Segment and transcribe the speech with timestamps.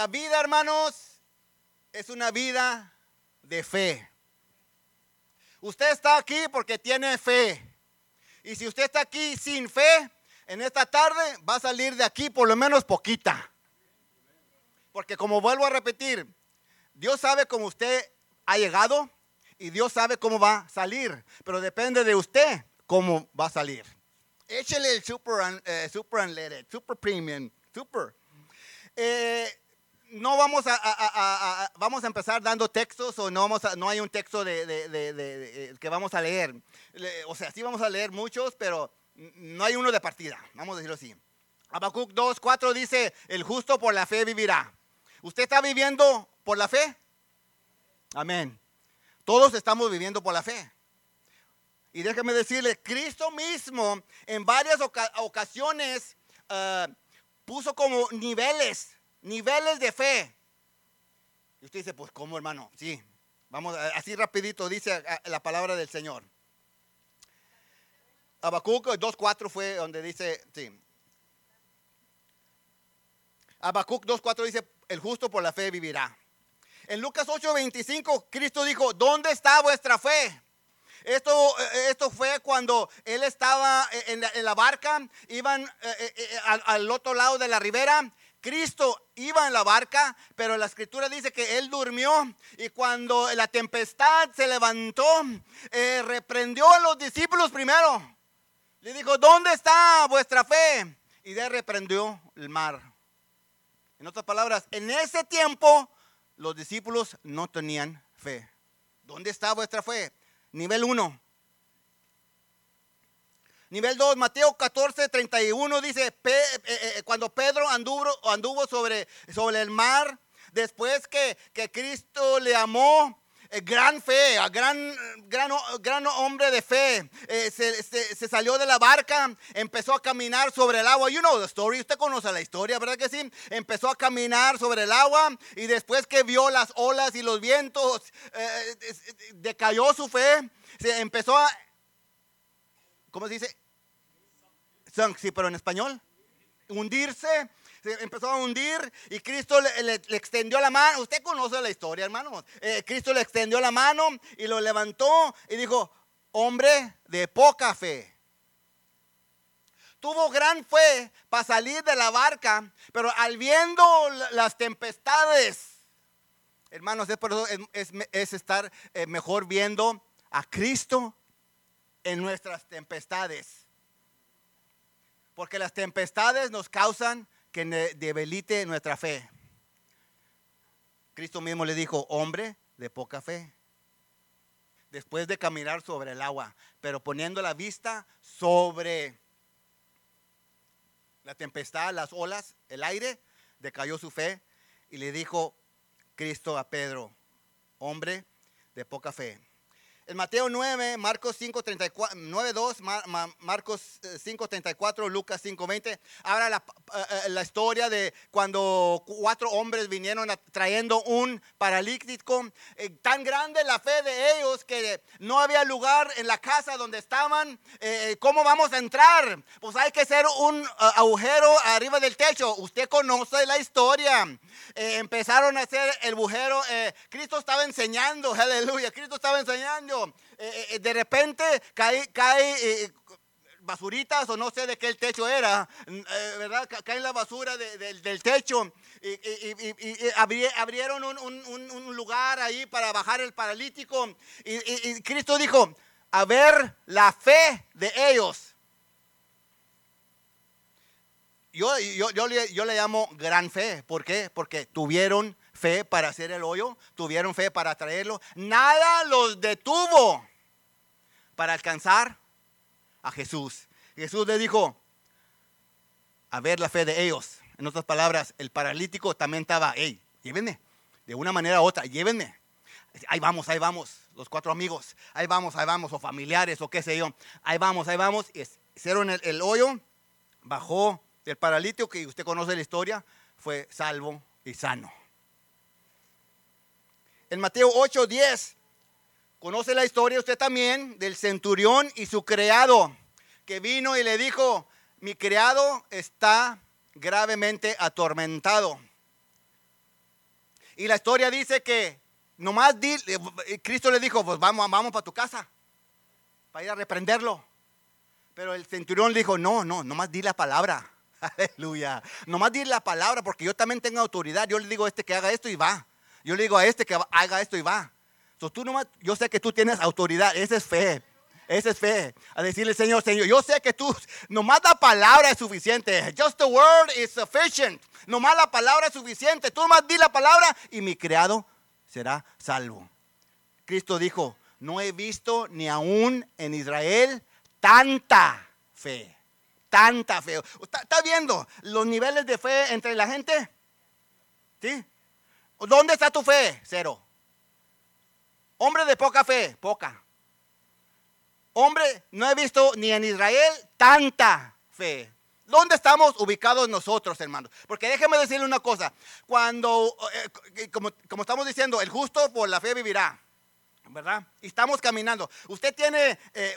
[0.00, 1.20] La vida, hermanos,
[1.92, 2.90] es una vida
[3.42, 4.10] de fe.
[5.60, 7.62] Usted está aquí porque tiene fe.
[8.42, 10.10] Y si usted está aquí sin fe,
[10.46, 13.52] en esta tarde va a salir de aquí por lo menos poquita.
[14.90, 16.26] Porque como vuelvo a repetir,
[16.94, 18.02] Dios sabe cómo usted
[18.46, 19.10] ha llegado
[19.58, 21.26] y Dios sabe cómo va a salir.
[21.44, 23.84] Pero depende de usted cómo va a salir.
[24.48, 28.16] Échele el super, eh, super unleaded, super premium, super.
[28.96, 29.59] Eh,
[30.10, 34.44] no vamos a, vamos a empezar dando textos o no, vamos no hay un texto
[34.44, 36.54] de, que vamos a leer.
[37.26, 40.76] O sea, sí vamos a leer muchos, pero no hay uno de partida, vamos a
[40.76, 41.14] decirlo así.
[41.70, 44.72] Habacuc 2, 4 dice, el justo por la fe vivirá.
[45.22, 46.96] ¿Usted está viviendo por la fe?
[48.14, 48.58] Amén.
[49.24, 50.72] Todos estamos viviendo por la fe.
[51.92, 54.78] Y déjeme decirle, Cristo mismo en varias
[55.16, 56.16] ocasiones
[56.48, 56.88] eh,
[57.44, 60.36] puso como niveles niveles de fe.
[61.60, 62.70] Y usted dice, pues ¿cómo hermano?
[62.76, 63.02] Sí,
[63.48, 66.24] vamos así rapidito, dice la palabra del Señor.
[68.42, 70.70] Habacuc 2.4 fue donde dice, sí.
[73.60, 76.16] Habacuc 2.4 dice, el justo por la fe vivirá.
[76.86, 80.42] En Lucas 8.25, Cristo dijo, ¿dónde está vuestra fe?
[81.04, 81.54] Esto,
[81.88, 87.38] esto fue cuando él estaba en la, barca, iban eh, eh, eh, al, otro lado
[87.38, 92.34] de la ribera Cristo iba en la barca, pero la escritura dice que él durmió
[92.56, 95.04] y cuando la tempestad se levantó,
[95.70, 98.16] eh, reprendió a los discípulos primero.
[98.80, 100.96] Le dijo, ¿dónde está vuestra fe?
[101.24, 102.80] Y de reprendió el mar.
[103.98, 105.90] En otras palabras, en ese tiempo
[106.36, 108.48] los discípulos no tenían fe.
[109.02, 110.12] ¿Dónde está vuestra fe?
[110.52, 111.20] Nivel 1.
[113.70, 119.60] Nivel 2, Mateo 14, 31 dice, eh, eh, eh, cuando Pedro anduvo, anduvo sobre, sobre
[119.60, 120.18] el mar,
[120.52, 121.38] después que,
[121.70, 123.22] Cristo le amó,
[123.62, 124.92] gran fe, gran,
[125.28, 127.08] gran, gran hombre de fe.
[127.52, 131.08] se, salió de la barca, empezó a caminar sobre el agua.
[131.08, 133.30] You know the story, usted conoce la historia, ¿verdad que sí?
[133.50, 138.02] Empezó a caminar sobre el agua y después que vio las olas y los vientos,
[139.34, 140.50] decayó su fe.
[140.80, 141.48] Se empezó a,
[143.12, 143.59] ¿cómo se dice?
[145.18, 146.00] Sí, pero en español.
[146.68, 147.50] Hundirse.
[147.82, 151.00] Se empezó a hundir y Cristo le, extendió la mano.
[151.00, 152.44] Usted conoce la historia, hermano.
[152.60, 155.90] Eh, Cristo le extendió la mano y lo levantó y dijo,
[156.32, 158.14] hombre de poca fe.
[159.98, 163.82] Tuvo gran fe para salir de la barca, pero al viendo
[164.32, 165.86] las tempestades,
[166.70, 171.14] hermanos, es, por eso es, estar eh, mejor viendo a Cristo
[172.02, 173.59] en nuestras tempestades.
[175.40, 179.26] Porque las tempestades nos causan que debilite nuestra fe.
[181.14, 183.50] Cristo mismo le dijo, hombre de poca fe.
[184.90, 189.18] Después de caminar sobre el agua, pero poniendo la vista sobre
[191.24, 193.18] la tempestad, las olas, el aire,
[193.60, 194.42] decayó su fe
[194.90, 195.56] y le dijo
[196.16, 197.16] Cristo a Pedro,
[197.78, 198.26] hombre
[198.74, 199.40] de poca fe.
[200.10, 202.76] En Mateo 9, Marcos 5, 34, 9, 2,
[203.38, 203.80] Marcos
[204.24, 209.88] 5, 34, Lucas 5, 20, habla la, eh, eh, la, historia de cuando cuatro hombres
[209.88, 212.44] vinieron trayendo un paralítico.
[212.74, 216.98] Eh, tan grande la fe de ellos que no había lugar en la casa donde
[216.98, 217.60] estaban.
[218.18, 219.40] ¿Cómo vamos a entrar?
[219.60, 222.56] Pues hay que hacer un agujero arriba del techo.
[222.56, 224.26] Usted conoce la historia.
[224.74, 226.60] empezaron a hacer el agujero.
[227.08, 228.90] Cristo estaba enseñando, aleluya.
[228.90, 229.99] Cristo estaba enseñando.
[230.38, 231.44] Eh, eh, de repente
[231.74, 232.92] cae, cae eh,
[233.60, 235.68] basuritas o no sé de qué el techo era,
[236.38, 236.68] ¿verdad?
[236.84, 238.72] Cae la basura del techo
[239.02, 239.18] y,
[240.16, 245.76] abrieron un, lugar ahí para bajar el paralítico y, Cristo dijo,
[246.10, 248.54] a ver la fe de ellos.
[251.52, 253.82] Yo, yo, yo, le, yo le llamo gran fe.
[253.82, 254.30] ¿Por qué?
[254.32, 258.20] Porque tuvieron fe para hacer el hoyo, tuvieron fe para traerlo.
[258.34, 260.26] Nada los detuvo
[261.36, 262.18] para alcanzar
[263.02, 263.68] a Jesús.
[263.94, 264.76] Jesús le dijo,
[266.30, 267.38] a ver la fe de ellos.
[267.58, 270.58] En otras palabras, el paralítico también estaba, hey, llévenme,
[271.06, 272.34] de una manera u otra, llévenme.
[273.06, 276.82] Ahí vamos, ahí vamos, los cuatro amigos, ahí vamos, ahí vamos, o familiares, o qué
[276.82, 277.14] sé yo.
[277.42, 278.26] Ahí vamos, ahí vamos.
[278.34, 278.42] Y
[278.74, 279.78] hicieron el, el hoyo,
[280.42, 283.04] bajó el paralítico, que usted conoce la historia,
[283.36, 284.90] fue salvo y sano.
[287.30, 288.56] En Mateo 8, 10,
[289.38, 292.96] conoce la historia usted también del centurión y su criado,
[293.44, 294.66] que vino y le dijo,
[294.98, 296.58] mi criado está
[296.92, 298.80] gravemente atormentado.
[300.74, 302.00] Y la historia dice que
[302.36, 302.74] nomás
[303.62, 305.48] Cristo le dijo, pues vamos, vamos tu casa,
[306.50, 307.44] para ir a reprenderlo.
[308.34, 310.90] Pero el centurión le dijo, no, no, nomás di la palabra.
[311.20, 312.02] Aleluya.
[312.26, 314.48] Nomás di la palabra porque yo también tengo autoridad.
[314.48, 315.86] Yo le digo a este que haga esto y va.
[316.24, 317.92] Yo le digo a este que haga esto y va.
[318.32, 320.34] Entonces tú nomás, yo sé que tú tienes autoridad.
[320.36, 321.02] Esa es fe.
[321.48, 322.14] Esa es fe.
[322.34, 323.94] A decirle, Señor, Señor, yo sé que tú,
[324.28, 326.14] nomás la palabra es suficiente.
[326.16, 327.82] Just the word is sufficient.
[328.06, 329.50] Nomás la palabra es suficiente.
[329.50, 331.44] Tú nomás di la palabra y mi criado
[331.88, 332.88] será salvo.
[333.64, 337.22] Cristo dijo, no he visto ni aún en Israel
[337.58, 339.16] tanta fe.
[339.68, 340.40] Tanta fe.
[340.62, 343.50] ¿Está, viendo los niveles de fe entre la gente?
[344.60, 344.84] ¿Sí?
[345.66, 346.60] ¿Dónde está tu fe?
[346.64, 347.00] Cero.
[348.58, 350.02] Hombre de poca fe, poca.
[351.52, 355.12] Hombre, no he visto ni en Israel tanta fe.
[355.46, 357.50] ¿Dónde estamos ubicados nosotros, hermanos?
[357.66, 358.92] Porque déjeme decirle una cosa.
[359.26, 359.96] Cuando,
[360.54, 363.20] eh, como, estamos diciendo, el justo por la fe vivirá.
[363.88, 364.22] ¿Verdad?
[364.40, 365.28] Y estamos caminando.
[365.48, 366.56] Usted tiene eh, eh,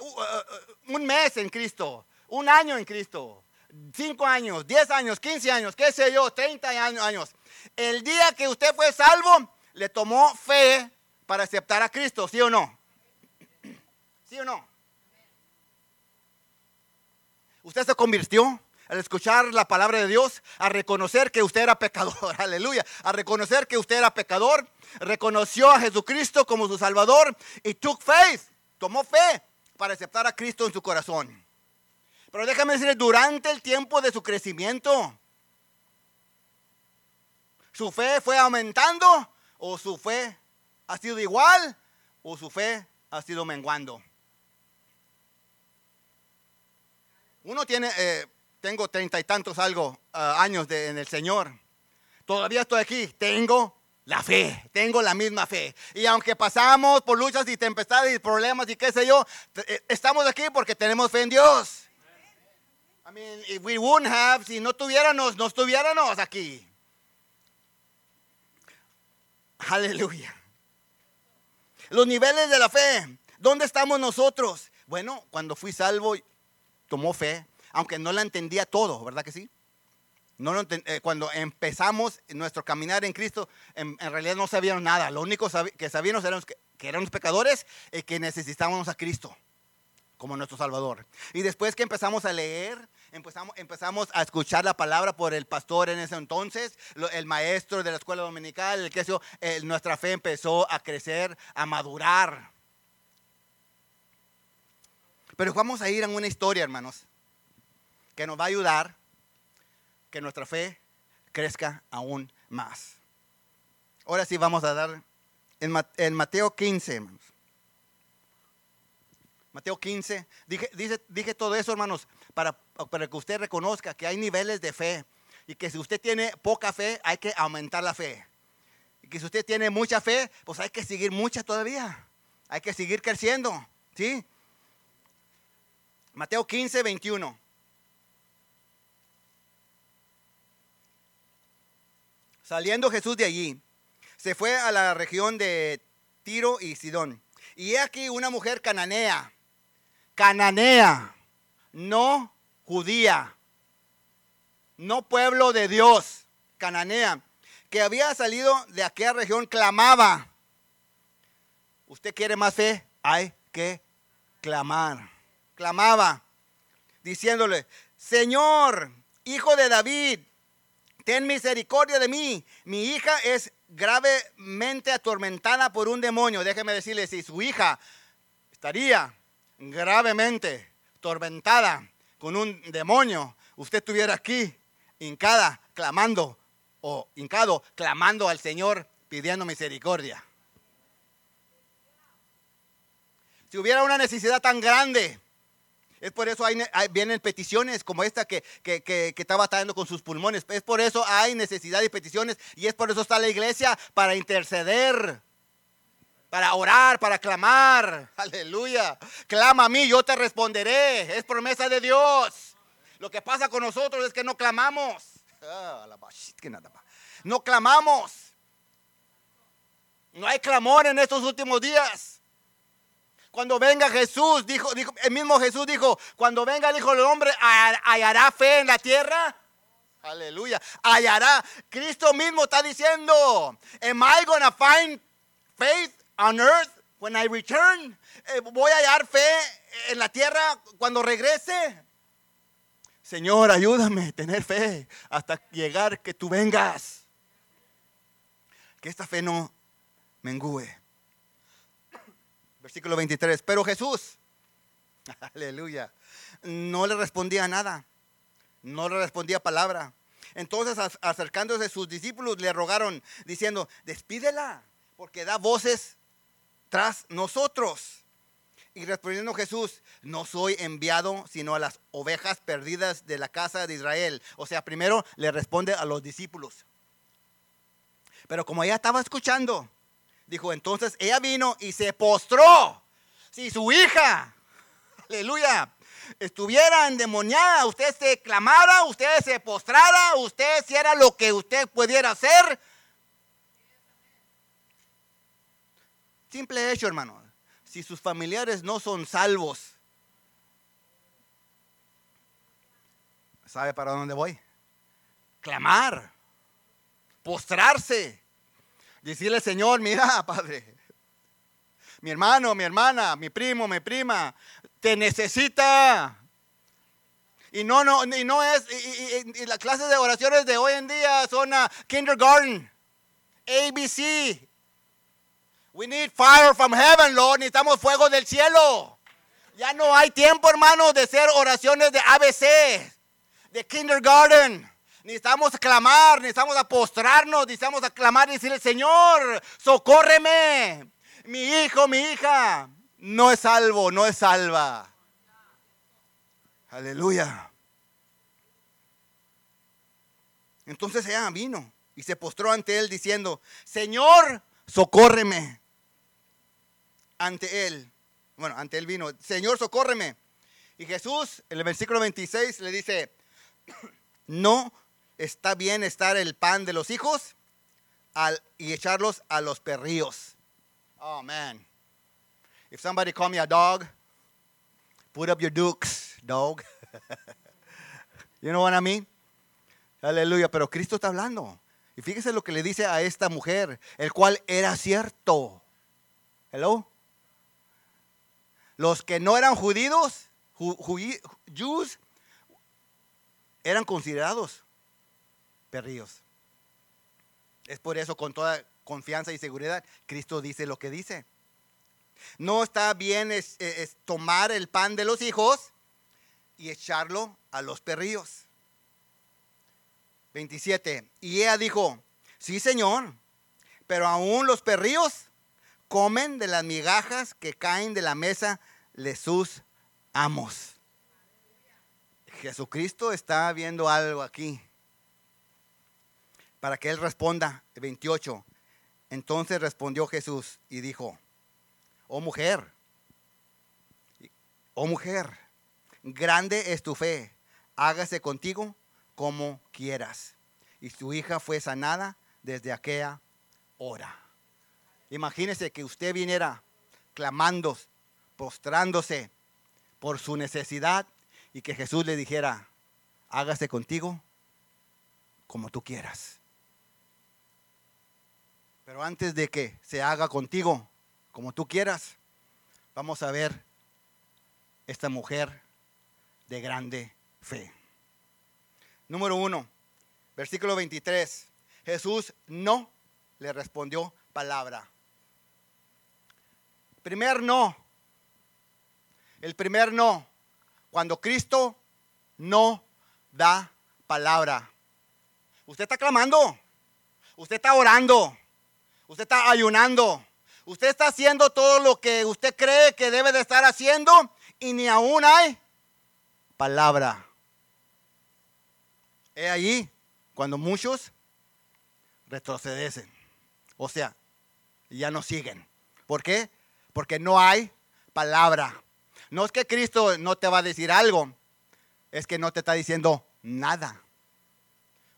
[0.89, 3.43] un mes en Cristo, un año en Cristo,
[3.93, 7.35] cinco años, diez años, quince años, qué sé yo, treinta años.
[7.75, 10.89] El día que usted fue salvo, le tomó fe
[11.25, 12.79] para aceptar a Cristo, ¿sí o no?
[14.25, 14.67] ¿Sí o no?
[17.63, 22.35] Usted se convirtió al escuchar la palabra de Dios, a reconocer que usted era pecador,
[22.37, 28.01] aleluya, a reconocer que usted era pecador, reconoció a Jesucristo como su Salvador y took
[28.03, 28.41] faith,
[28.77, 29.41] tomó fe
[29.77, 31.42] para aceptar a Cristo en su corazón.
[32.33, 35.15] Pero déjame decirle, durante el tiempo de su crecimiento,
[37.71, 39.05] ¿su fe fue aumentando
[39.59, 40.35] o su fe
[40.87, 41.77] ha sido igual
[42.23, 44.01] o su fe ha sido menguando?
[47.43, 48.25] Uno tiene, eh,
[48.61, 51.53] tengo treinta y tantos algo ah, años en el Señor.
[52.25, 55.75] Todavía estoy aquí, tengo la fe, tengo la misma fe.
[55.93, 59.23] Y aunque pasamos por luchas y tempestades y problemas y qué sé yo,
[59.67, 61.82] eh, estamos aquí porque tenemos fe en Dios.
[63.05, 66.65] I mean, if we wouldn't have, si no tuviéramos, no estuviéramos aquí.
[69.69, 70.33] Aleluya.
[71.89, 73.19] Los niveles de la fe.
[73.39, 74.71] ¿Dónde estamos nosotros?
[74.87, 76.15] Bueno, cuando fui salvo,
[76.87, 79.49] tomó fe, aunque no la entendía todo, ¿verdad que sí?
[80.37, 85.11] No eh, cuando empezamos nuestro caminar en Cristo, en, realidad no sabíamos nada.
[85.11, 89.35] Lo único que sabíamos era que, que éramos pecadores y que necesitábamos a Cristo
[90.23, 91.05] como nuestro Salvador.
[91.33, 95.89] Y después que empezamos a leer, empezamos, empezamos a escuchar la palabra por el pastor
[95.89, 96.79] en ese entonces,
[97.11, 99.05] el maestro de la escuela dominical, el que
[99.63, 102.51] nuestra fe empezó a crecer, a madurar.
[105.35, 107.05] Pero vamos a ir en una historia, hermanos,
[108.15, 108.95] que nos va a ayudar
[110.09, 110.79] que nuestra fe
[111.33, 112.95] crezca aún más.
[114.05, 115.03] Ahora sí vamos a dar
[115.59, 117.32] en, Mateo 15, hermanos.
[119.53, 120.27] Mateo 15.
[120.47, 120.69] Dije,
[121.07, 122.51] dije todo eso, hermanos, para,
[122.89, 125.05] para que usted reconozca que hay niveles de fe
[125.47, 128.25] y que si usted tiene poca fe, hay que aumentar la fe.
[129.03, 132.07] Y que si usted tiene mucha fe, pues hay que seguir mucha todavía.
[132.47, 134.25] Hay que seguir creciendo, ¿sí?
[136.13, 137.39] Mateo 15, 21.
[142.41, 143.59] Saliendo Jesús de allí,
[144.17, 145.81] se fue a la región de
[146.23, 147.21] Tiro y Sidón.
[147.55, 149.32] Y he aquí una mujer cananea,
[150.15, 151.15] cananea,
[151.71, 153.35] no judía,
[154.77, 156.25] no pueblo de Dios,
[156.57, 157.21] cananea,
[157.69, 160.29] que había salido de aquella región, clamaba.
[161.87, 162.85] ¿Usted quiere más fe?
[163.01, 163.81] Hay que
[164.41, 165.13] clamar
[165.55, 166.23] clamaba,
[167.03, 167.65] diciéndole,
[167.97, 168.91] Señor,
[169.23, 170.19] hijo de David,
[171.05, 172.45] ten misericordia de mí.
[172.65, 176.43] Mi hija es gravemente atormentada por un demonio.
[176.43, 177.79] Déjeme decirle, si su hija
[178.51, 179.13] estaría
[179.71, 184.55] gravemente atormentada con un demonio, usted estuviera aquí,
[184.99, 186.37] hincada, clamando,
[186.81, 190.23] o hincado, clamando al Señor, pidiendo misericordia.
[193.49, 195.19] Si hubiera una necesidad tan grande,
[196.01, 196.57] es por eso hay,
[196.91, 200.45] vienen peticiones como esta que, que, está batallando con sus pulmones.
[200.49, 204.15] Es por eso hay necesidad de peticiones y es por eso está la iglesia para
[204.15, 205.21] interceder,
[206.33, 208.09] para orar, para clamar.
[208.17, 208.97] Aleluya.
[209.27, 211.15] Clama a mí, yo te responderé.
[211.15, 212.55] Es promesa de Dios.
[212.97, 215.03] Lo que pasa con nosotros es que no clamamos.
[215.43, 215.85] Ah,
[217.23, 218.33] no clamamos.
[220.13, 222.19] No hay clamor en estos últimos días.
[223.29, 224.71] Cuando venga Jesús, dijo,
[225.03, 227.31] el mismo Jesús dijo, cuando venga el Hijo del Hombre,
[227.83, 229.35] ¿hallará fe en la tierra?
[230.01, 230.59] Aleluya.
[230.81, 231.45] Hallará.
[231.69, 234.99] Cristo mismo está diciendo, am I to find
[235.55, 237.97] faith on earth when I return?
[238.35, 239.07] Eh, ¿Voy a hallar
[239.89, 241.79] en la tierra cuando regrese?
[243.01, 247.05] Señor, ayúdame a tener fe hasta llegar que tú vengas.
[248.79, 249.53] Que esta fe no
[250.21, 250.67] mengúe.
[252.61, 253.43] Versículo 23.
[253.43, 254.17] Pero Jesús,
[255.35, 255.91] aleluya,
[256.43, 257.85] no le respondía nada.
[258.61, 259.93] No le respondía palabra.
[260.35, 264.63] Entonces, acercándose sus discípulos, le rogaron, diciendo, despídela,
[264.95, 265.97] porque da voces
[266.73, 268.03] tras nosotros.
[268.73, 273.75] Y respondiendo Jesús, no soy enviado sino a las ovejas perdidas de la casa de
[273.75, 274.23] Israel.
[274.37, 276.65] O sea, primero le responde a los discípulos.
[278.27, 279.69] Pero como ella estaba escuchando,
[280.25, 282.81] dijo, entonces ella vino y se postró.
[283.29, 284.33] Si su hija,
[285.07, 285.71] aleluya,
[286.17, 292.59] estuviera endemoniada, usted se clamara, usted se postrara, usted hiciera lo que usted pudiera hacer.
[296.33, 297.21] Simple hecho, hermano.
[297.63, 299.75] Si sus familiares no son salvos,
[303.45, 304.39] ¿sabe para dónde voy?
[305.41, 306.11] Clamar,
[307.21, 308.19] postrarse,
[309.03, 310.75] decirle, Señor, mira, Padre,
[312.01, 314.33] mi hermano, mi hermana, mi primo, mi prima,
[314.79, 316.17] te necesita.
[317.51, 318.65] Y no, no, y no es,
[319.35, 322.71] y, las clases de oraciones de hoy en día son a kindergarten,
[323.45, 324.49] ABC.
[325.73, 327.39] We need fire from heaven, Lord.
[327.39, 328.99] Necesitamos fuego del cielo.
[329.57, 332.91] Ya no hay tiempo, hermano, de hacer oraciones de ABC,
[333.51, 334.69] de kindergarten.
[335.03, 340.89] Necesitamos clamar, necesitamos postrarnos, necesitamos clamar y decirle, Señor, socórreme.
[341.25, 344.89] Mi hijo, mi hija, no es salvo, no es salva.
[346.69, 347.51] Aleluya.
[350.65, 355.62] Entonces ella vino y se postró ante él diciendo, Señor, socórreme.
[357.23, 357.89] Ante él,
[358.35, 360.17] bueno, ante él vino, Señor, socórreme.
[360.77, 363.15] Y Jesús, en el versículo 26, le dice,
[364.27, 364.73] no
[365.17, 367.37] está bien estar el pan de los hijos
[368.57, 370.35] y echarlos a los perrillos.
[370.99, 371.65] Oh, man.
[372.69, 373.85] If somebody call me a dog,
[375.13, 376.61] put up your dukes, dog.
[378.41, 379.07] you know what I mean?
[380.01, 381.57] Aleluya, pero Cristo está hablando.
[381.95, 385.63] Y fíjese lo que le dice a esta mujer, el cual era cierto.
[386.51, 386.89] Hello.
[388.77, 390.29] Los que no eran judíos,
[391.53, 391.99] Jews,
[393.63, 394.63] eran considerados
[395.69, 396.21] perrillos.
[397.65, 401.25] Es por eso, con toda confianza y seguridad, Cristo dice lo que dice.
[402.37, 403.57] No está bien es,
[404.05, 405.71] tomar el pan de los hijos
[406.57, 408.45] y echarlo a los perrillos.
[410.33, 411.07] 27.
[411.21, 412.03] Y ella dijo,
[412.37, 413.13] sí Señor,
[413.87, 415.29] pero aún los perrillos
[415.93, 418.59] comen de las migajas que caen de la mesa
[418.93, 419.61] de sus
[420.11, 420.77] amos.
[422.41, 424.59] Jesucristo está viendo algo aquí.
[426.59, 428.43] Para que él responda, 28.
[429.11, 431.19] Entonces respondió Jesús y dijo,
[432.07, 432.73] oh mujer,
[434.73, 435.37] oh mujer,
[436.01, 437.35] grande es tu fe,
[437.75, 438.75] hágase contigo
[439.13, 440.33] como quieras.
[440.81, 443.21] Y su hija fue sanada desde aquella
[443.77, 444.22] hora.
[445.13, 446.63] Imagínese que usted viniera
[447.13, 447.77] clamando,
[448.35, 449.29] postrándose
[449.99, 451.05] por su necesidad
[451.53, 452.67] y que Jesús le dijera,
[453.29, 454.19] hágase contigo
[455.45, 456.39] como tú quieras.
[458.85, 460.89] Pero antes de que se haga contigo
[461.31, 462.15] como tú quieras,
[462.95, 463.63] vamos a ver
[464.87, 465.61] esta mujer
[466.47, 467.71] de grande fe.
[469.07, 469.69] Número uno,
[470.35, 471.49] versículo 23.
[471.85, 472.89] Jesús no
[473.37, 474.89] le respondió palabra.
[477.03, 477.75] Primer no.
[479.41, 480.25] El primer no.
[480.89, 481.75] Cuando Cristo
[482.37, 482.83] no
[483.31, 483.71] da
[484.07, 484.71] palabra.
[485.65, 486.57] Usted está clamando.
[487.35, 488.37] Usted está orando.
[489.07, 490.25] Usted está ayunando.
[490.65, 494.11] Usted está haciendo todo lo que usted cree que debe de estar haciendo
[494.59, 495.57] y ni aún hay
[496.55, 497.25] palabra.
[499.35, 499.89] He allí
[500.33, 501.11] cuando muchos
[502.27, 503.11] retroceden.
[503.75, 504.15] O sea,
[504.89, 505.67] ya no siguen.
[506.05, 506.49] ¿Por qué?
[506.93, 507.71] Porque no hay
[508.13, 508.81] palabra.
[509.29, 511.33] No es que Cristo no te va a decir algo,
[512.11, 513.99] es que no te está diciendo nada.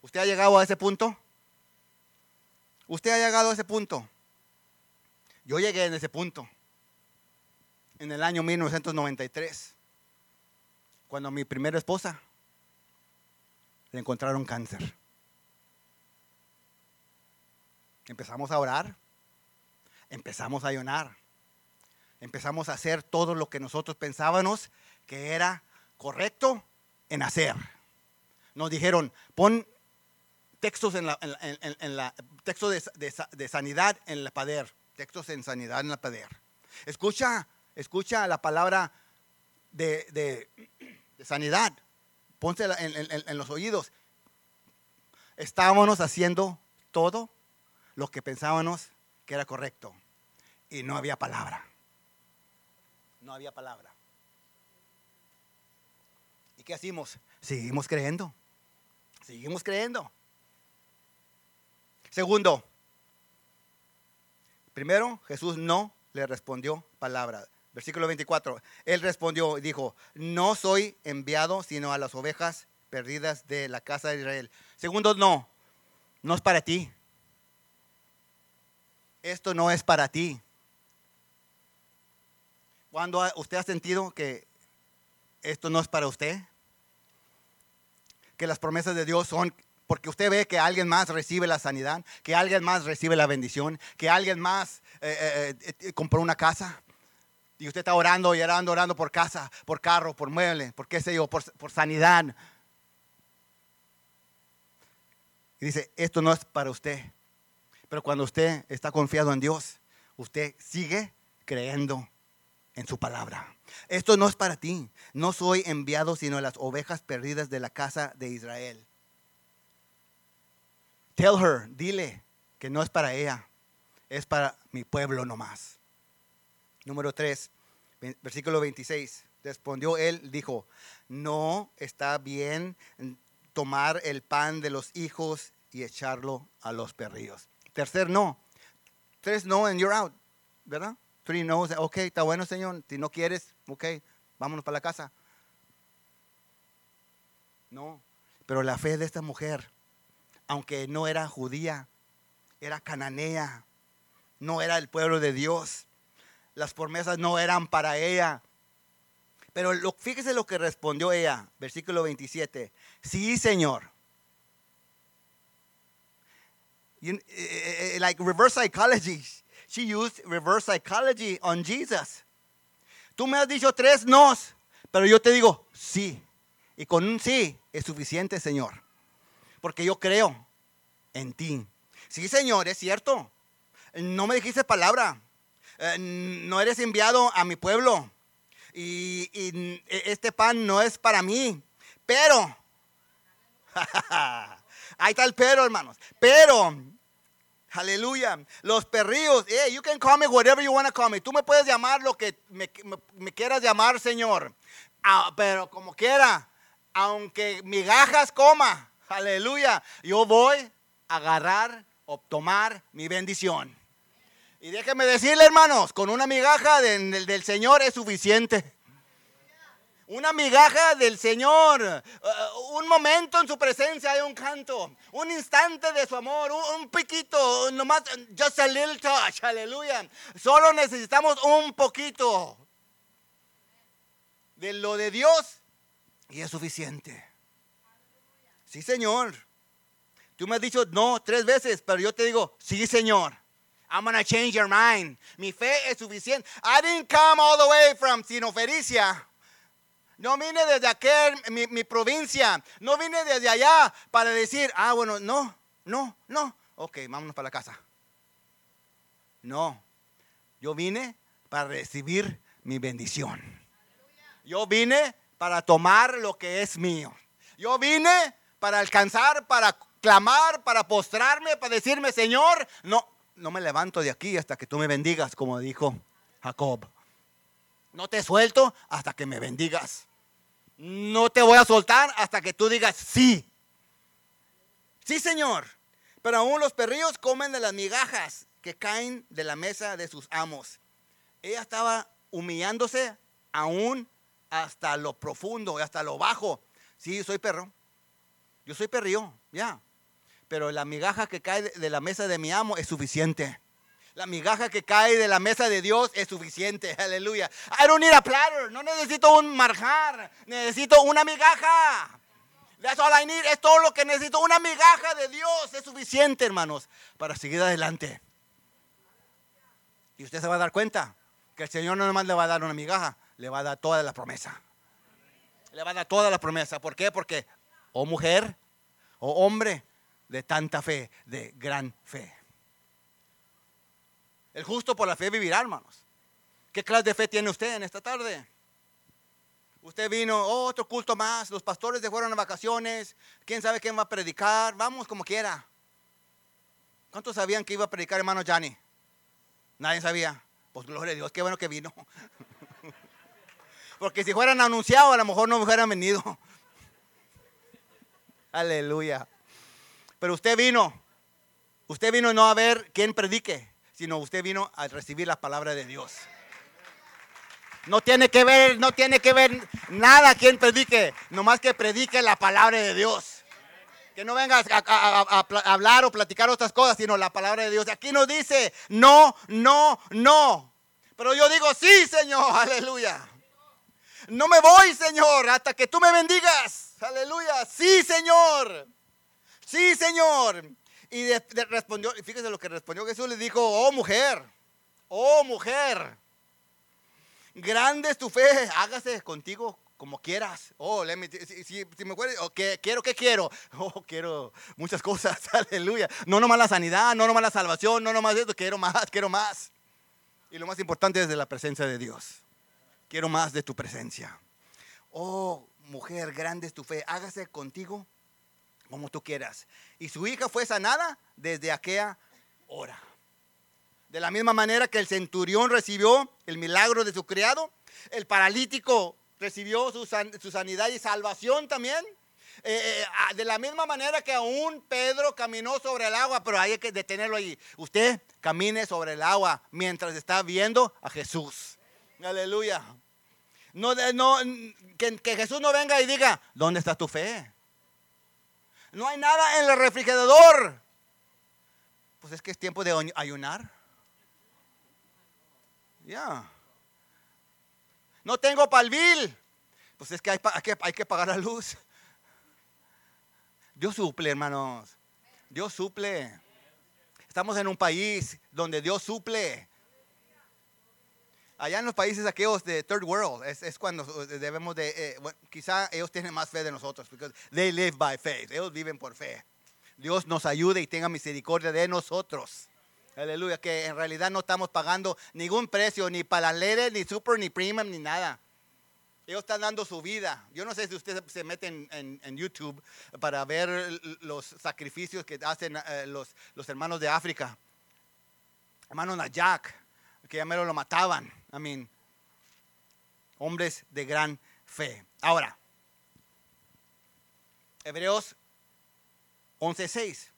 [0.02, 1.18] ¿Usted ha llegado a ese punto?
[2.88, 4.08] ¿Usted ha llegado a ese punto?
[5.44, 6.50] Yo llegué en ese punto,
[8.00, 9.76] en el año 1993,
[11.08, 12.20] cuando mi primera esposa
[13.92, 14.96] le encontraron cáncer.
[18.08, 18.96] Empezamos a orar,
[20.10, 21.16] empezamos a ayunar,
[22.22, 24.72] empezamos a hacer todo lo que nosotros pensábamos
[25.06, 25.64] que era
[25.98, 26.64] correcto
[27.10, 27.56] en hacer.
[28.54, 29.68] Nos dijeron, pon
[30.60, 35.98] textos en la, la textos de, sanidad en la pader, textos en sanidad en la
[35.98, 36.28] pader.
[36.86, 38.92] Escucha, escucha la palabra
[39.72, 40.50] de,
[41.24, 41.74] sanidad,
[42.40, 43.92] ponte en los oídos.
[45.38, 46.60] Estábamos haciendo
[46.92, 47.30] todo
[47.96, 48.90] lo que pensábamos
[49.26, 49.94] que era correcto
[50.70, 51.66] y no había palabra.
[53.26, 53.92] No había palabra.
[56.60, 57.18] ¿Y qué hacemos?
[57.42, 58.32] Seguimos creyendo.
[59.26, 60.12] Seguimos creyendo.
[62.12, 62.64] Segundo,
[64.76, 67.48] primero Jesús no le respondió palabra.
[67.74, 68.62] Versículo 24.
[68.86, 74.10] Él respondió y dijo, no soy enviado sino a las ovejas perdidas de la casa
[74.10, 74.52] de Israel.
[74.76, 75.50] Segundo, no,
[76.22, 76.92] no es para ti.
[79.24, 80.40] Esto no es para ti.
[82.96, 84.48] Cuando usted ha sentido que
[85.42, 86.40] esto no es para usted,
[88.38, 89.54] que las promesas de Dios son
[89.86, 93.82] porque usted ve que alguien más recibe la sanidad, que alguien más recibe la bendición,
[93.98, 96.82] que alguien más eh, eh, eh, compró una casa.
[97.58, 101.02] Y usted está orando y orando, orando por casa, por carro, por mueble, por qué
[101.02, 102.34] sé yo, por, por sanidad.
[105.60, 107.04] Y dice, esto no es para usted.
[107.90, 109.82] Pero cuando usted está confiado en Dios,
[110.16, 112.08] usted sigue creyendo
[112.76, 113.56] en su palabra.
[113.88, 114.90] Esto no es para ti.
[115.14, 118.86] No soy enviado sino a las ovejas perdidas de la casa de Israel.
[121.16, 122.24] Tell her, dile
[122.60, 123.48] que no es para ella,
[124.10, 125.80] es para mi pueblo nomás.
[126.84, 127.50] Número 3,
[128.22, 129.26] versículo 26.
[129.44, 130.68] Respondió él, dijo,
[131.08, 132.76] no está bien
[133.54, 137.48] tomar el pan de los hijos y echarlo a los perrillos.
[137.74, 138.40] Tercer no.
[139.22, 140.14] Tres no and you're out,
[140.66, 140.96] ¿verdad?
[141.26, 142.82] Three no, ok, está bueno, Señor.
[142.88, 143.84] Si no quieres, ok,
[144.40, 145.12] vámonos para la casa.
[147.70, 148.02] No,
[148.46, 149.76] pero la fe de esta mujer
[150.48, 151.88] aunque no era judía,
[152.62, 153.66] era cananea,
[154.40, 155.88] no era el pueblo de Dios.
[156.54, 158.42] Las promesas no eran para ella.
[159.54, 162.72] Pero fíjese lo que respondió ella, versículo 27.
[163.02, 163.92] Sí, Señor.
[167.02, 169.22] Eh, eh, eh, like reverse psychology.
[169.76, 172.24] She used reverse psychology on Jesus.
[173.16, 174.54] Tú me has dicho tres nos,
[174.92, 176.22] pero yo te digo sí.
[176.78, 178.86] Y con un sí es suficiente, Señor
[179.66, 180.48] porque yo creo
[181.16, 181.66] en ti.
[182.08, 183.32] Sí, Señor, es cierto.
[183.96, 185.20] No me dijiste palabra.
[185.80, 188.12] Eh, no eres enviado a mi pueblo.
[188.76, 191.64] Y, este pan no es para mí.
[192.06, 192.56] Pero,
[195.00, 195.98] ahí está el pero, hermanos.
[196.20, 196.80] Pero,
[197.76, 201.20] aleluya, los perrillos, hey, you can call me whatever you want to call me.
[201.20, 202.70] Tú me puedes llamar lo que me,
[203.34, 204.54] quieras llamar, Señor.
[205.04, 206.50] Ah, pero como quiera,
[206.94, 209.84] aunque migajas coma, Aleluya.
[210.04, 210.58] Yo voy
[211.08, 213.76] a agarrar o tomar mi bendición.
[214.60, 218.75] Y déjenme decirle, hermanos, con una migaja del Señor es suficiente.
[220.08, 225.92] Una migaja del Señor, uh, un momento en su presencia de un canto, un instante
[225.94, 228.04] de su amor, un, un, piquito, nomás,
[228.38, 230.08] just a little touch, aleluya.
[230.40, 232.56] Solo necesitamos un poquito
[234.56, 235.62] de lo de Dios
[236.30, 237.26] y es suficiente.
[238.66, 239.34] Sí, Señor.
[240.36, 243.34] Tú me has dicho no tres veces, pero yo te digo, sí, Señor.
[243.90, 245.18] I'm to change your mind.
[245.38, 246.46] Mi fe es suficiente.
[246.64, 249.26] I didn't come all the way from Sinofericia.
[250.18, 252.64] No vine desde aquel, mi, provincia.
[252.80, 256.58] No vine desde allá para decir, ah, bueno, no, no, no.
[256.76, 257.80] Ok, vámonos para la casa.
[259.42, 259.84] No,
[260.60, 261.16] yo vine
[261.50, 263.42] para recibir mi bendición.
[264.44, 267.14] Yo vine para tomar lo que es mío.
[267.58, 274.02] Yo vine para alcanzar, para clamar, para postrarme, para decirme, Señor, no, no me levanto
[274.02, 275.96] de aquí hasta que tú me bendigas, como dijo
[276.42, 276.88] Jacob.
[277.96, 280.06] No te suelto hasta que me bendigas.
[280.78, 283.50] No te voy a soltar hasta que tú digas sí.
[285.06, 285.66] Sí, Señor.
[286.22, 290.28] Pero aún los perrillos comen de las migajas que caen de la mesa de sus
[290.30, 290.80] amos.
[291.42, 293.16] Ella estaba humillándose
[293.54, 294.10] aún
[294.50, 296.62] hasta lo profundo hasta lo bajo.
[296.98, 297.72] Sí, soy perro.
[298.66, 299.80] Yo soy perrillo, ya.
[300.50, 303.58] Pero la migaja que cae de la mesa de mi amo es suficiente.
[304.16, 306.96] La migaja que cae de la mesa de Dios es suficiente.
[306.98, 307.50] Aleluya.
[307.80, 308.72] I don't need a platter.
[308.72, 310.32] No necesito un marjar.
[310.46, 312.18] Necesito una migaja.
[312.82, 313.46] That's all I need.
[313.46, 314.40] Es todo lo que necesito.
[314.40, 318.22] Una migaja de Dios es suficiente, hermanos, para seguir adelante.
[320.18, 321.16] Y usted se va a dar cuenta
[321.56, 323.78] que el Señor no nomás le va a dar una migaja, le va a dar
[323.78, 324.62] toda la promesa.
[325.74, 326.80] Le va a dar toda la promesa.
[326.80, 327.12] ¿Por qué?
[327.12, 327.46] Porque,
[327.92, 328.56] oh mujer,
[329.20, 329.84] oh hombre,
[330.30, 332.35] de tanta fe, de gran fe.
[334.56, 336.06] El justo por la fe vivirá, hermanos.
[336.72, 338.48] ¿Qué clase de fe tiene usted en esta tarde?
[339.82, 343.98] Usted vino, oh, otro culto más, los pastores se fueron a vacaciones, quién sabe quién
[343.98, 345.68] va a predicar, vamos como quiera.
[347.12, 348.76] ¿Cuántos sabían que iba a predicar hermano Johnny?
[349.78, 350.42] Nadie sabía.
[350.72, 351.94] Pues gloria a Dios, qué bueno que vino.
[354.00, 356.24] Porque si fueran anunciado, a lo mejor no hubieran venido.
[358.54, 359.28] Aleluya.
[360.18, 361.04] Pero usted vino,
[361.88, 365.86] usted vino no a ver quién predique, sino usted vino a recibir la palabra de
[365.86, 366.12] Dios.
[367.88, 372.36] No tiene que ver, no tiene que ver nada quien predique, nomás que predique la
[372.36, 373.44] palabra de Dios.
[374.16, 377.88] Que no vengas a, hablar o platicar otras cosas, sino la palabra de Dios.
[377.90, 380.74] Aquí nos dice, no, no, no.
[381.16, 383.28] Pero yo digo, sí, Señor, aleluya.
[384.28, 386.96] No me voy, Señor, hasta que tú me bendigas.
[387.02, 387.66] Aleluya.
[387.66, 388.88] Sí, Señor.
[389.66, 390.66] Sí, Señor.
[391.10, 391.32] Y
[391.70, 394.44] respondió, fíjese lo que respondió Jesús, le dijo, oh mujer,
[395.08, 396.18] oh mujer
[397.56, 400.74] grande es tu fe, hágase contigo como quieras.
[400.78, 401.06] Oh,
[401.66, 403.50] si, me acuerdo, oh, quiero, ¿qué quiero?
[403.78, 406.10] Oh, quiero muchas cosas, aleluya.
[406.26, 409.72] No nomás la sanidad, no nomás la salvación, no nomás esto, quiero más, quiero más.
[410.52, 412.44] Y lo más importante es de la presencia de Dios.
[413.08, 414.40] Quiero más de tu presencia.
[415.12, 418.06] Oh, mujer, grande es tu fe, hágase contigo
[418.90, 419.68] como tú quieras.
[420.00, 422.18] Y su hija fue sanada desde aquella
[422.68, 423.02] hora.
[424.10, 427.72] De la misma manera que el centurión recibió el milagro de su criado,
[428.12, 432.06] el paralítico recibió su, sanidad y salvación también.
[432.64, 436.60] Eh, eh, ah, de la misma manera que aún Pedro caminó sobre el agua, pero
[436.60, 437.60] hay que detenerlo ahí.
[437.76, 441.78] Usted camine sobre el agua mientras está viendo a Jesús.
[442.24, 442.82] Aleluya.
[443.74, 444.38] No, no,
[444.98, 447.52] que, que Jesús no venga y diga, ¿dónde está tu fe?
[448.96, 450.82] No hay nada en el refrigerador.
[452.22, 453.70] Pues es que es tiempo de ayunar.
[456.06, 456.50] Ya.
[458.24, 459.38] No tengo palvil.
[459.98, 461.78] Pues es que hay, que hay que pagar la luz.
[463.74, 464.96] Dios suple, hermanos.
[465.50, 466.40] Dios suple.
[467.28, 469.68] Estamos en un país donde Dios suple.
[471.58, 475.18] Allá en los países aquellos de third world es, cuando debemos de, eh,
[475.50, 479.16] quizá ellos tienen más fe de nosotros, porque they live by faith, ellos viven por
[479.16, 479.44] fe.
[479.96, 482.68] Dios nos ayude y tenga misericordia de nosotros.
[483.16, 487.50] Aleluya, que en realidad no estamos pagando ningún precio, ni para la ni super, ni
[487.50, 488.38] premium, ni nada.
[489.26, 490.46] Ellos están dando su vida.
[490.54, 492.84] Yo no sé si usted se mete en, YouTube
[493.22, 497.58] para ver los sacrificios que hacen eh, los, los, hermanos de África.
[498.90, 499.74] Hermano Najak,
[500.30, 501.32] que ya mero lo mataban.
[501.54, 501.90] I mean,
[503.38, 505.06] hombres de gran fe.
[505.22, 505.58] Ahora,
[507.84, 508.36] Hebreos
[509.60, 510.32] 11:6.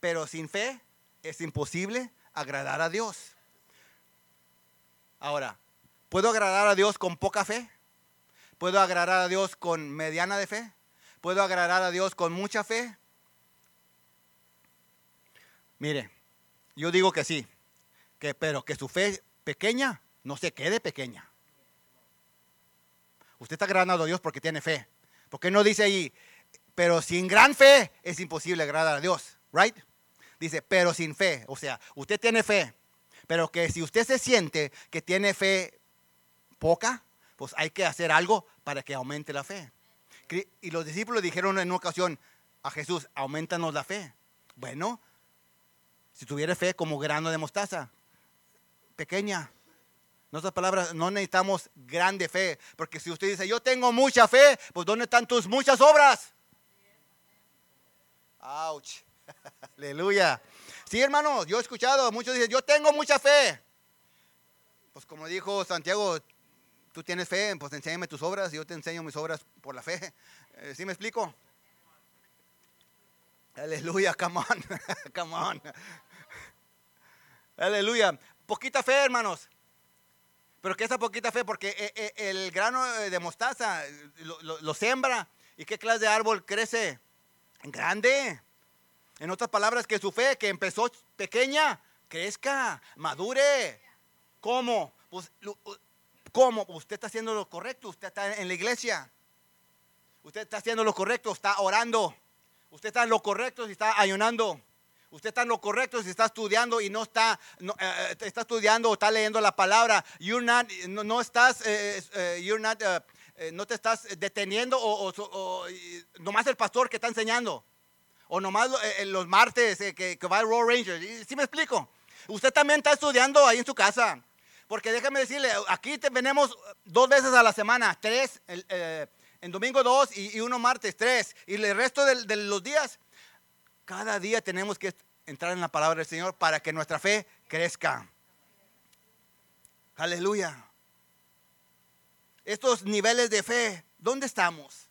[0.00, 0.80] Pero sin fe
[1.22, 3.32] es imposible agradar a Dios.
[5.20, 5.58] Ahora,
[6.08, 7.68] ¿puedo agradar a Dios con poca fe?
[8.58, 10.72] ¿Puedo agradar a Dios con mediana de fe?
[11.20, 12.96] ¿Puedo agradar a Dios con mucha fe?
[15.78, 16.10] Mire,
[16.76, 17.46] yo digo que sí,
[18.18, 21.26] que, pero que su fe pequeña no se quede pequeña.
[23.38, 24.86] Usted está agradando a Dios porque tiene fe.
[25.30, 26.12] Porque no dice ahí,
[26.74, 29.74] pero sin gran fe es imposible agradar a Dios, right?
[30.38, 31.46] Dice, pero sin fe.
[31.48, 32.74] O sea, usted tiene fe,
[33.26, 35.80] pero que si usted se siente que tiene fe
[36.58, 37.02] poca,
[37.36, 39.72] pues hay que hacer algo para que aumente la fe.
[40.60, 42.18] Y los discípulos dijeron en una ocasión
[42.62, 44.12] a Jesús, aumentanos la fe.
[44.56, 45.00] Bueno,
[46.12, 47.90] si tuviera fe como grano de mostaza,
[48.98, 49.48] pequeña.
[50.30, 54.58] En otras palabras, no necesitamos grande fe, porque si usted dice, yo tengo mucha fe,
[54.74, 56.34] pues ¿dónde están tus muchas obras?
[58.40, 58.96] Ouch.
[59.78, 60.42] Aleluya.
[60.90, 63.62] Sí, hermano, yo he escuchado, muchos dicen, yo tengo mucha fe.
[64.92, 66.18] Pues como dijo Santiago,
[66.92, 69.82] tú tienes fe, pues enséñame tus obras y yo te enseño mis obras por la
[69.82, 70.12] fe.
[70.54, 71.32] Eh, ¿Sí me explico?
[73.54, 74.64] Aleluya, come on,
[75.14, 75.62] come on.
[77.56, 78.18] Aleluya.
[78.48, 79.46] Poquita fe, hermanos.
[80.62, 83.84] Pero que esa poquita fe, porque eh, eh, el grano de mostaza
[84.20, 85.28] lo, lo, sembra.
[85.58, 86.98] ¿Y qué clase de árbol crece?
[87.62, 88.40] Grande.
[89.18, 93.82] En otras palabras, que su fe, que empezó pequeña, crezca, madure.
[94.40, 94.94] ¿Cómo?
[95.10, 95.30] Pues,
[96.32, 96.64] ¿Cómo?
[96.68, 99.10] Usted está haciendo lo correcto, usted está en la iglesia.
[100.22, 102.16] Usted está haciendo lo correcto, está orando.
[102.70, 104.58] Usted está en lo correcto si está ayunando.
[105.10, 108.42] Usted está en lo correcto si está estudiando y no está, no, eh, eh, está
[108.42, 110.04] estudiando o está leyendo la palabra.
[110.18, 113.00] You're not, no, no estás, eh, eh, you're not, eh,
[113.36, 115.66] eh, no te estás deteniendo o, o- o-
[116.18, 117.64] nomás el pastor que está enseñando.
[118.28, 121.00] O nomás lo- los martes que, que va el Roll Ranger.
[121.26, 121.88] ¿Sí me explico?
[122.26, 124.22] Usted también está estudiando ahí en su casa.
[124.66, 128.66] Porque déjame decirle, aquí te- venimos dos veces a la semana, tres, el,
[129.40, 131.34] en domingo dos y, y uno martes, tres.
[131.46, 132.98] Y el resto del- de, los días,
[133.88, 138.06] cada día tenemos que entrar en la palabra del Señor para que nuestra fe crezca.
[139.96, 140.62] Aleluya.
[142.44, 144.90] Estos niveles de fe, ¿dónde estamos?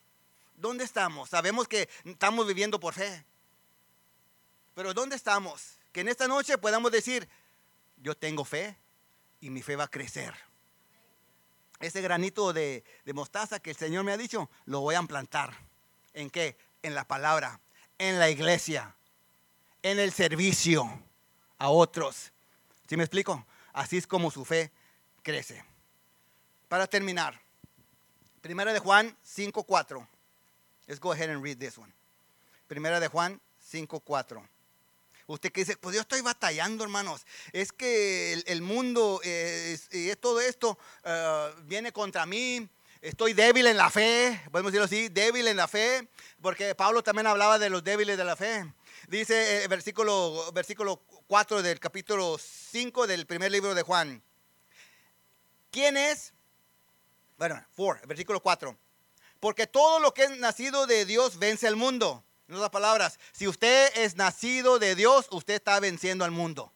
[0.55, 1.29] ¿Dónde estamos?
[1.29, 3.23] Sabemos que estamos viviendo por fe.
[4.73, 5.77] Pero ¿dónde estamos?
[5.91, 7.29] Que en esta noche podamos decir,
[7.97, 8.75] yo tengo fe
[9.41, 10.33] y mi fe va a crecer.
[11.79, 15.55] Ese granito de, de mostaza que el Señor me ha dicho, lo voy a plantar.
[16.13, 16.57] ¿En qué?
[16.81, 17.59] En la palabra,
[17.97, 18.95] en la iglesia,
[19.83, 21.01] en el servicio
[21.57, 22.31] a otros.
[22.87, 23.45] ¿Sí me explico?
[23.73, 24.71] Así es como su fe
[25.23, 25.63] crece.
[26.67, 27.39] Para terminar,
[28.41, 30.07] Primera de Juan 5.4.
[30.85, 31.91] Let's go ahead and read this one.
[32.67, 34.41] Primera de Juan 5.4.
[35.25, 37.25] Usted que dice, pues yo estoy batallando, hermanos.
[37.51, 42.69] Es que el, mundo eh, es- y todo esto eh, viene contra mí.
[43.01, 46.07] Estoy débil en la fe, podemos decirlo así, débil en la fe,
[46.41, 48.65] porque Pablo también hablaba de los débiles de la fe.
[49.07, 54.23] Dice eh, versículo, versículo 4 del capítulo 5 del primer libro de Juan.
[55.71, 56.33] ¿Quién es?
[57.37, 58.75] Bueno, 4, versículo 4.
[59.39, 62.23] Porque todo lo que es nacido de Dios vence al mundo.
[62.47, 66.73] En otras palabras, si usted es nacido de Dios, usted está venciendo al mundo.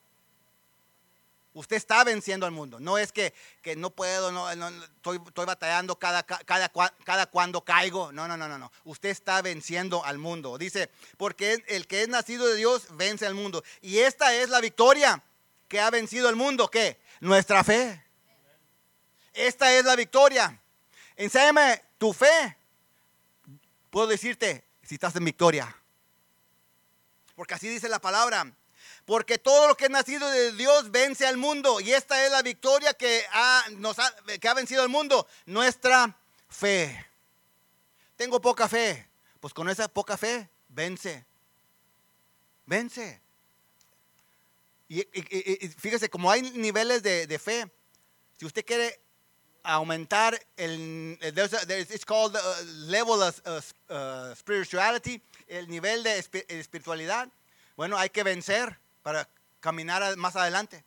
[1.54, 2.80] Usted está venciendo al mundo.
[2.80, 8.12] No es que, que no puedo, no, estoy, estoy batallando cada, cada, cada cuando caigo.
[8.14, 8.72] No, no, no, no, no.
[8.86, 10.58] Usted está venciendo al mundo.
[10.58, 13.64] Dice, porque el que es nacido de Dios vence al mundo.
[13.82, 15.22] Y esta es la victoria
[15.68, 16.70] que ha vencido al mundo.
[16.70, 17.02] ¿Qué?
[17.20, 18.02] Nuestra fe.
[19.34, 20.58] Esta es la victoria.
[21.18, 22.58] Enséñame tu fe.
[23.90, 25.76] Puedo decirte si estás en victoria.
[27.36, 28.54] Porque así dice la palabra.
[29.06, 31.80] Porque todo lo que es nacido de Dios vence al mundo.
[31.80, 33.64] Y esta es la victoria que ha,
[34.40, 35.28] que ha vencido al mundo.
[35.46, 36.16] Nuestra
[36.50, 37.06] fe.
[38.16, 39.08] Tengo poca fe.
[39.40, 41.26] Pues con esa poca fe, vence.
[42.68, 43.20] Vence.
[44.88, 45.02] Y,
[45.80, 47.70] fíjese, como hay niveles de, de fe,
[48.38, 49.00] si usted quiere
[49.64, 52.36] aumentar el, there's a- it's called
[52.88, 53.40] level of
[53.90, 57.30] uh, spirituality, el nivel de espi- espiritualidad.
[57.78, 59.28] Bueno, hay que vencer para
[59.60, 60.84] caminar más adelante.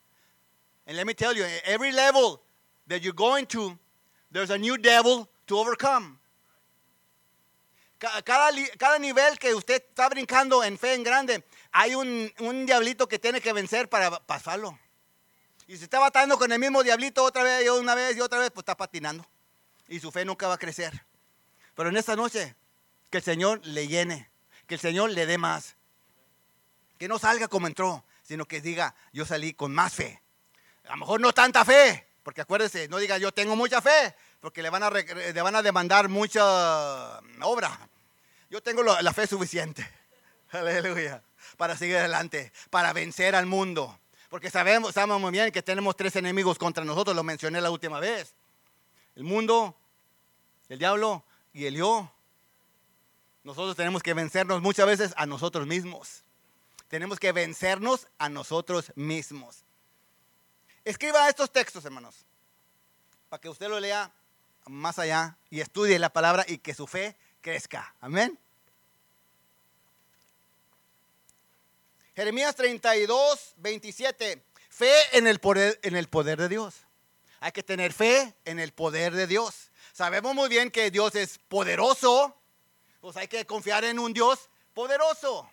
[0.87, 2.41] And let me tell you, every level
[2.89, 3.79] that you're going to,
[4.31, 6.19] there's a new devil to overcome.
[7.99, 12.67] Ca- Cada, cada nivel que usted está brincando en fe en grande, hay un, un
[12.67, 14.79] diablito que tiene que vencer para pasarlo.
[15.67, 18.39] Y si está batallando con el mismo diablito otra vez y una vez y otra
[18.39, 19.25] vez, pues está patinando.
[19.89, 20.93] Y su fe nunca va a crecer.
[21.75, 22.55] Pero en esta noche,
[23.11, 24.29] que el Señor le llene,
[24.67, 25.77] que el Señor le dé más.
[26.99, 30.23] Que no salga como entró, sino que diga, yo salí con más fe.
[30.85, 34.63] A lo mejor no tanta fe, porque acuérdese, no diga yo tengo mucha fe, porque
[34.63, 37.89] le van a, le van a demandar mucha obra.
[38.51, 39.89] Yo tengo la fe suficiente.
[40.51, 41.23] Aleluya.
[41.57, 43.99] Para seguir adelante, para vencer al mundo.
[44.29, 48.01] Porque sabemos, sabemos muy bien que tenemos tres enemigos contra nosotros, lo mencioné la última
[48.01, 48.35] vez.
[49.15, 49.77] El mundo,
[50.69, 52.11] el diablo y el yo.
[53.45, 56.24] Nosotros tenemos que vencernos muchas veces a nosotros mismos.
[56.95, 59.65] Tenemos que vencernos a nosotros mismos.
[60.85, 62.25] Escriba estos textos, hermanos,
[63.29, 64.13] para que usted lo lea
[64.67, 67.97] más allá y estudie la palabra y que su fe crezca.
[68.01, 68.39] Amén.
[72.15, 74.45] Jeremías 32, 27.
[74.71, 76.77] Fe en el, poder, en el poder de Dios.
[77.41, 79.73] Hay que tener fe en el poder de Dios.
[79.93, 82.41] Sabemos muy bien que Dios es poderoso,
[83.01, 85.51] pues hay que confiar en un Dios poderoso.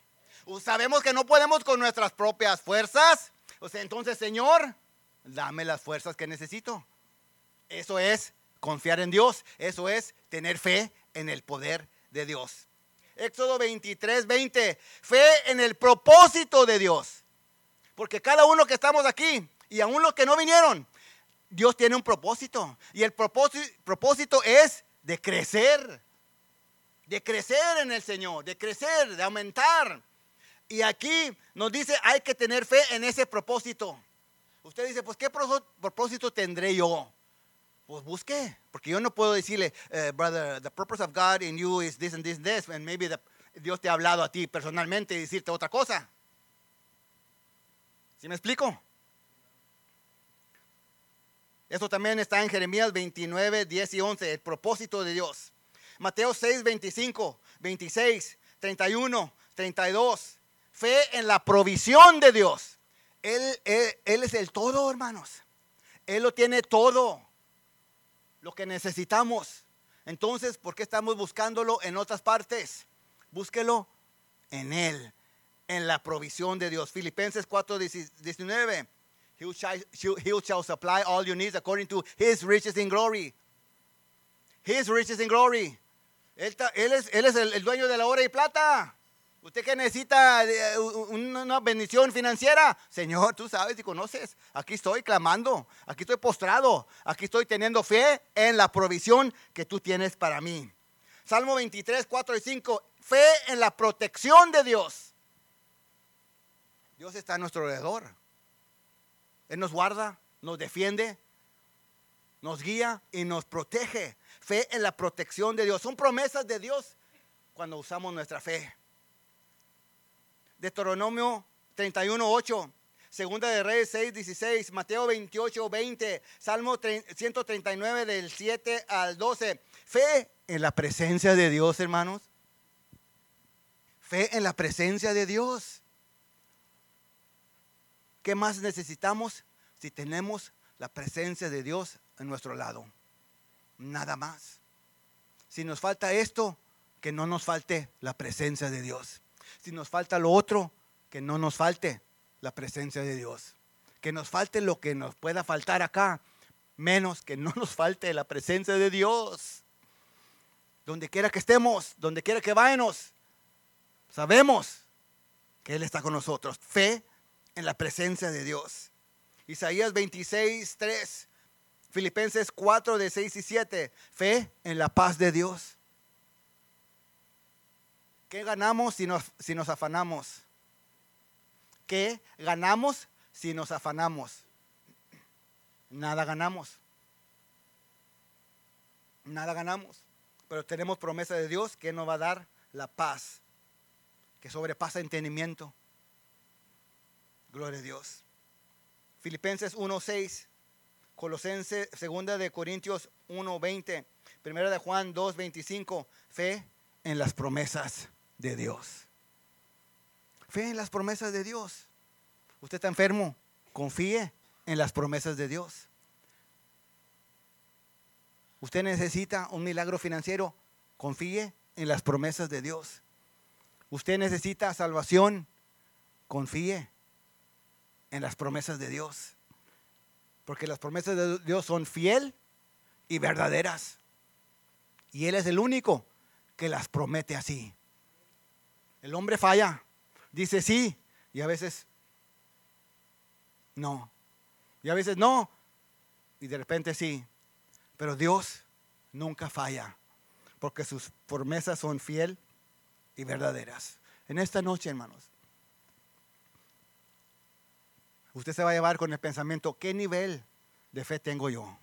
[0.64, 3.32] Sabemos que no podemos con nuestras propias fuerzas.
[3.60, 4.76] O sea, entonces, Señor,
[5.24, 6.86] dame las fuerzas que necesito.
[7.70, 9.46] Eso es confiar en Dios.
[9.58, 12.68] Eso es tener fe en el poder de Dios.
[13.16, 14.80] Éxodo 23, 20.
[15.02, 17.24] Fe en el propósito de Dios.
[17.96, 20.88] Porque cada uno que estamos aquí, y aún los que no vinieron,
[21.50, 22.78] Dios tiene un propósito.
[22.94, 26.02] Y el propósito es de crecer.
[27.06, 30.02] De crecer en el Señor, de crecer, de aumentar.
[30.72, 34.02] Y aquí nos dice, hay que tener fe en ese propósito.
[34.64, 37.12] Usted dice, pues ¿qué propósito tendré yo?
[37.86, 41.82] Pues busque, porque yo no puedo decirle, eh, brother, the purpose of God in you
[41.82, 43.10] is this and this and this, and maybe
[43.56, 46.10] Dios te ha hablado a ti personalmente y decirte otra cosa.
[48.22, 48.82] ¿Sí me explico?
[51.68, 55.52] Eso también está en Jeremías 29, 10 y 11, el propósito de Dios.
[56.00, 60.38] Mateo 6, 25, 26, 31, 32.
[60.82, 62.80] Fe en la provisión de Dios.
[63.22, 65.44] Él, él- él es el todo, hermanos.
[66.08, 67.22] Él lo tiene todo.
[68.42, 69.64] Lo que necesitamos.
[70.08, 72.88] Entonces, ¿por qué estamos buscándolo en otras partes?
[73.30, 73.88] Búsquelo
[74.50, 75.14] en Él,
[75.68, 76.90] en la provisión de Dios.
[76.92, 78.88] Filipenses 4, 19.
[79.38, 83.36] He shall, he shall supply all your needs according to His riches in glory.
[84.66, 85.78] His riches in glory.
[86.36, 88.96] Él, él es, es el, el dueño de la oro y plata.
[89.42, 94.38] Usted que necesita eh, un- una bendición financiera, Señor, tú sabes y conoces.
[94.54, 99.80] Aquí estoy clamando, aquí estoy postrado, aquí estoy teniendo fe en la provisión que tú
[99.80, 100.72] tienes para mí.
[101.26, 105.16] Salmo 23, 4 y 5, fe en la protección de Dios.
[106.98, 108.04] Dios está a nuestro alrededor.
[109.50, 111.18] Él nos guarda, nos defiende,
[112.42, 114.16] nos guía y nos protege.
[114.40, 115.82] Fe en la protección de Dios.
[115.82, 116.96] Son promesas de Dios
[117.56, 118.72] cuando usamos nuestra fe.
[120.62, 121.44] Deuteronomio
[121.74, 122.72] 31, 8.
[123.10, 124.72] Segunda de Reyes 6, 16.
[124.72, 126.22] Mateo 28, 20.
[126.38, 129.60] Salmo 139 del 7 al 12.
[129.86, 132.22] Fe en la presencia de Dios, hermanos.
[134.00, 135.82] Fe en la presencia de Dios.
[138.22, 139.44] ¿Qué más necesitamos
[139.80, 142.86] si tenemos la presencia de Dios en nuestro lado?
[143.80, 144.60] Nada más.
[145.50, 146.56] Si nos falta esto,
[147.02, 149.22] que no nos falte la presencia de Dios.
[149.60, 150.72] Si nos falta lo otro,
[151.10, 152.02] que no nos falte
[152.40, 153.56] la presencia de Dios.
[154.00, 156.22] Que nos falte lo que nos pueda faltar acá,
[156.78, 159.64] menos que no nos falte la presencia de Dios.
[160.86, 163.14] Donde quiera que estemos, donde quiera que vayamos,
[164.10, 164.86] sabemos
[165.64, 166.58] que Él está con nosotros.
[166.58, 167.04] Fe
[167.56, 168.92] en la presencia de Dios.
[169.48, 171.28] Isaías 26, 3.
[171.92, 173.92] Filipenses 4 de 6 y 7.
[174.12, 175.78] Fe en la paz de Dios.
[178.32, 180.44] ¿Qué ganamos si nos, si nos afanamos?
[181.86, 184.46] ¿Qué ganamos si nos afanamos?
[185.90, 186.80] Nada ganamos.
[189.26, 190.06] Nada ganamos.
[190.48, 193.42] Pero tenemos promesa de Dios que nos va a dar la paz,
[194.40, 195.74] que sobrepasa entendimiento.
[197.52, 198.24] Gloria a Dios.
[199.20, 200.48] Filipenses 1.6,
[201.18, 204.06] Colosenses, segunda de Corintios 1.20,
[204.42, 206.66] primera de Juan 2.25, fe
[207.04, 208.08] en las promesas
[208.42, 209.08] de Dios.
[210.50, 211.88] Fe en las promesas de Dios.
[212.60, 213.36] Usted está enfermo,
[213.72, 214.34] confíe
[214.66, 215.88] en las promesas de Dios.
[218.60, 220.54] Usted necesita un milagro financiero,
[220.98, 223.02] confíe en las promesas de Dios.
[223.90, 225.48] Usted necesita salvación,
[226.28, 226.90] confíe
[228.12, 229.34] en las promesas de Dios.
[230.46, 232.36] Porque las promesas de Dios son fiel
[233.08, 233.98] y verdaderas.
[235.12, 236.06] Y Él es el único
[236.56, 237.74] que las promete así.
[239.02, 239.84] El hombre falla,
[240.32, 240.98] dice sí
[241.34, 241.86] y a veces
[243.76, 244.12] no.
[244.84, 245.50] Y a veces no
[246.40, 247.26] y de repente sí.
[247.98, 248.64] Pero Dios
[249.12, 249.96] nunca falla
[250.60, 252.38] porque sus promesas son fiel
[253.16, 253.98] y verdaderas.
[254.28, 255.30] En esta noche, hermanos,
[258.34, 260.44] usted se va a llevar con el pensamiento, ¿qué nivel
[260.92, 261.78] de fe tengo yo?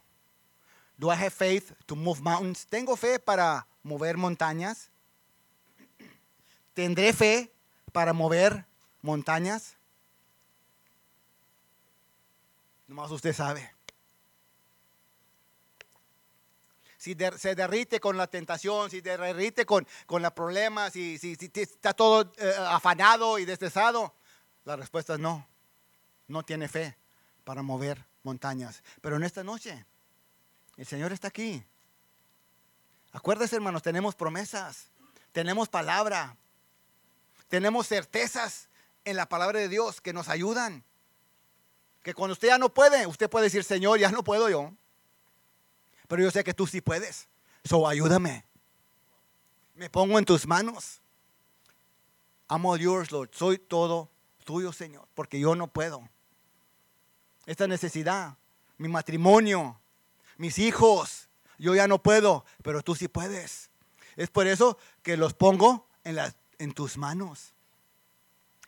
[0.97, 2.67] Do I have faith to move mountains?
[2.67, 4.91] ¿Tengo fe para mover montañas?
[6.79, 7.53] ¿Tendré fe
[7.91, 8.65] para mover
[9.03, 9.75] montañas?
[12.87, 13.69] Nomás usted sabe.
[16.97, 21.95] Si se derrite con la tentación, si derrite con, con los problemas, si, si, está
[21.95, 24.15] todo eh, afanado y destrezado,
[24.65, 25.49] la respuesta es no.
[26.29, 26.97] No tiene fe
[27.43, 28.85] para mover montañas.
[29.01, 29.85] Pero en esta noche,
[30.77, 31.61] el Señor está aquí.
[33.11, 34.91] Acuérdense, hermanos, tenemos promesas,
[35.33, 36.37] tenemos palabra,
[37.49, 38.69] tenemos certezas
[39.05, 40.85] en la palabra de Dios que nos ayudan.
[42.03, 44.73] Que cuando usted ya no puede, usted puede decir, Señor, ya no puedo yo.
[46.07, 47.29] Pero yo sé que tú sí puedes.
[47.65, 48.45] So ayúdame.
[49.75, 51.01] Me pongo en tus manos.
[52.51, 53.31] I'm all yours, Lord.
[53.33, 54.11] Soy todo
[54.45, 56.09] tuyo, Señor, porque yo no puedo.
[57.47, 58.37] Esta necesidad,
[58.79, 59.79] mi matrimonio,
[60.39, 61.29] mis hijos,
[61.59, 63.71] yo ya no puedo, pero tú sí puedes.
[64.17, 67.55] Es por eso que los pongo en, las- en tus manos.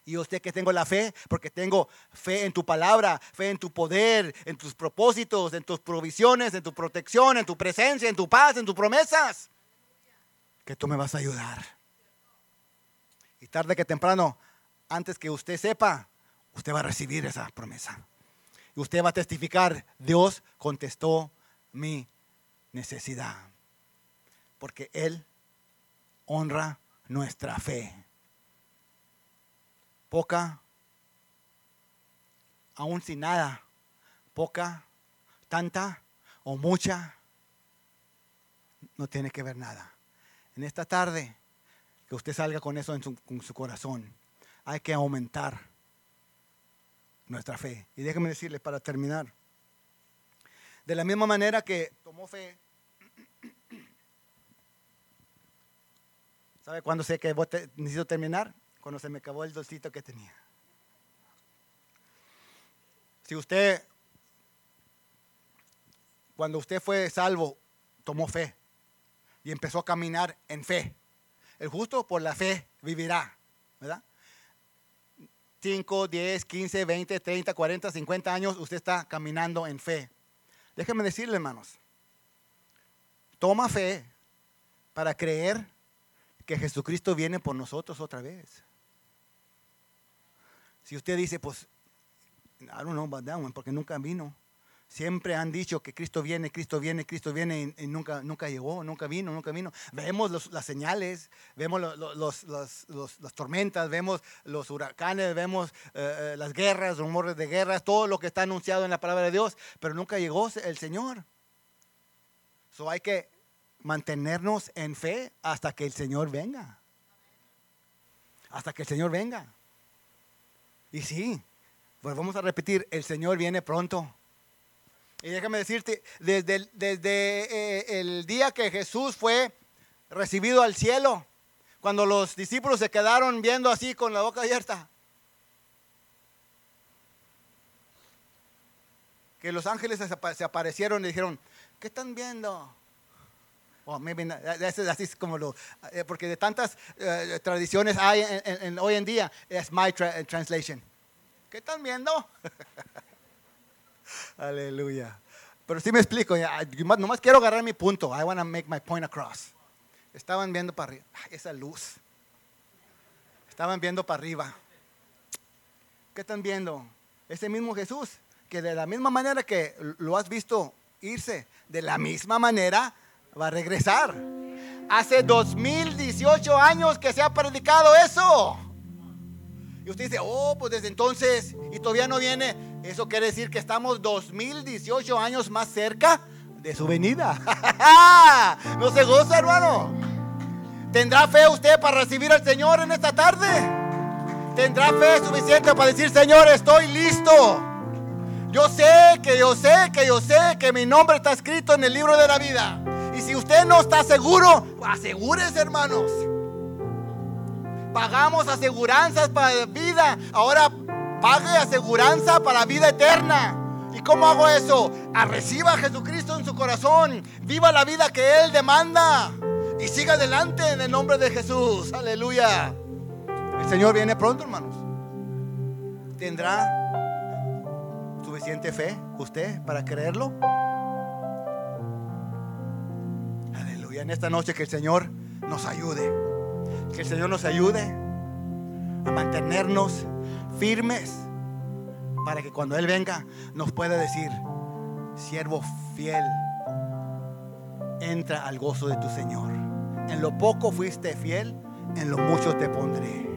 [0.05, 3.71] Y usted que tengo la fe, porque tengo fe en tu palabra, fe en tu
[3.71, 8.29] poder, en tus propósitos, en tus provisiones, en tu protección, en tu presencia, en tu
[8.29, 9.51] paz, en tus promesas.
[10.65, 11.65] Que tú me vas a ayudar.
[13.41, 14.39] Y tarde que temprano,
[14.89, 16.09] antes que usted sepa,
[16.55, 18.05] usted va a recibir esa promesa.
[18.75, 21.31] Y usted va a testificar, Dios contestó
[21.73, 22.09] mi
[22.73, 23.37] necesidad.
[24.59, 25.25] Porque Él
[26.27, 26.79] honra
[27.11, 27.93] nuestra fe.
[30.09, 30.63] Poca,
[32.77, 33.65] aún sin nada,
[34.33, 34.87] poca,
[35.49, 36.05] tanta
[36.45, 37.17] o mucha,
[38.97, 39.93] no tiene que ver nada.
[40.55, 41.37] En esta tarde,
[42.07, 44.15] que usted salga con eso en su, su corazón,
[44.65, 45.69] hay que aumentar
[47.27, 47.89] nuestra fe.
[47.97, 49.35] Y déjeme decirle para terminar,
[50.85, 52.57] de la misma manera que tomó fe,
[56.71, 57.35] ¿sabe cuándo sé que
[57.75, 58.55] necesito terminar?
[58.81, 60.33] Cuando se me acabó el dulcito que tenía.
[63.27, 63.83] Si usted,
[66.37, 67.59] cuando usted fue salvo,
[68.05, 68.55] tomó fe
[69.43, 70.95] y empezó a caminar en fe.
[71.59, 73.37] El justo por la fe vivirá,
[73.81, 74.05] ¿verdad?
[75.63, 80.09] 5, 10, 15, 20, 30, 40, 50 años, usted está caminando en fe.
[80.77, 81.81] Déjeme decirle, hermanos,
[83.41, 84.05] toma fe
[84.95, 85.67] para creer
[86.51, 88.65] que Jesucristo viene por nosotros otra vez.
[90.83, 91.69] Si usted dice, pues,
[92.61, 94.35] I don't know porque nunca vino.
[94.89, 99.07] Siempre han dicho que Cristo viene, Cristo viene, Cristo viene y, nunca, nunca llegó, nunca
[99.07, 99.73] vino, nunca vino.
[99.93, 107.37] Vemos las señales, vemos las tormentas, vemos los huracanes, vemos eh, eh, las guerras, rumores
[107.37, 110.51] de guerras, todo lo que está anunciado en la palabra de Dios, pero nunca llegó
[110.65, 111.25] el Señor.
[112.73, 113.40] So hay que
[113.83, 116.79] mantenernos en fe hasta que el Señor venga.
[118.51, 119.47] Hasta que el Señor venga.
[120.93, 121.43] Y sí,
[122.01, 124.13] pues vamos a repetir, el Señor viene pronto.
[125.23, 129.53] Y déjame decirte, desde, desde eh, el día que Jesús fue
[130.09, 131.27] recibido al cielo,
[131.81, 134.89] cuando los discípulos se quedaron viendo así con la boca abierta,
[139.41, 140.01] que los ángeles
[140.37, 141.39] se aparecieron y dijeron,
[141.79, 142.75] ¿qué están viendo?
[143.93, 144.01] Oh,
[144.89, 145.57] así es como lo,
[145.91, 150.81] eh, porque de tantas eh, tradiciones hay en, hoy en día, es my translation.
[151.51, 152.13] ¿Qué están viendo?
[154.39, 155.19] Aleluya.
[155.67, 156.37] Pero sí me explico,
[156.99, 158.17] nomás quiero agarrar mi punto.
[158.17, 159.49] I want to make my point across.
[160.15, 161.05] Estaban viendo para arriba.
[161.29, 161.97] esa luz.
[163.49, 164.55] Estaban viendo para arriba.
[166.15, 166.87] ¿Qué están viendo?
[167.29, 168.19] Ese mismo Jesús,
[168.49, 172.95] que de la misma manera que lo has visto irse, de la misma manera
[173.39, 174.15] va a regresar.
[174.89, 178.59] Hace 2018 años que se ha predicado eso.
[179.85, 182.57] Y usted dice, oh, pues desde entonces y todavía no viene.
[182.83, 186.21] Eso quiere decir que estamos 2018 años más cerca
[186.61, 187.39] de su venida.
[188.79, 189.91] ¿No se goza, hermano?
[190.93, 193.47] ¿Tendrá fe usted para recibir al Señor en esta tarde?
[194.57, 197.63] ¿Tendrá fe suficiente para decir, Señor, estoy listo?
[198.51, 201.95] Yo sé que yo sé que yo sé que mi nombre está escrito en el
[201.95, 202.81] libro de la vida.
[203.21, 206.11] Si usted no está seguro, asegúrese, hermanos.
[207.93, 210.17] Pagamos aseguranzas para vida.
[210.33, 210.71] Ahora
[211.21, 213.57] pague aseguranza para vida eterna.
[213.93, 214.91] ¿Y cómo hago eso?
[215.15, 217.23] A reciba a Jesucristo en su corazón.
[217.43, 219.33] Viva la vida que Él demanda.
[219.81, 221.93] Y siga adelante en el nombre de Jesús.
[221.93, 222.73] Aleluya.
[223.61, 224.75] El Señor viene pronto, hermanos.
[226.19, 226.67] ¿Tendrá
[228.25, 230.33] suficiente fe usted para creerlo?
[234.01, 235.11] En esta noche que el Señor
[235.47, 236.11] nos ayude.
[236.95, 240.07] Que el Señor nos ayude a mantenernos
[240.59, 241.15] firmes
[242.25, 244.31] para que cuando Él venga nos pueda decir,
[245.17, 245.61] siervo
[245.95, 246.25] fiel,
[248.01, 249.53] entra al gozo de tu Señor.
[250.09, 251.55] En lo poco fuiste fiel,
[251.97, 253.30] en lo mucho te pondré.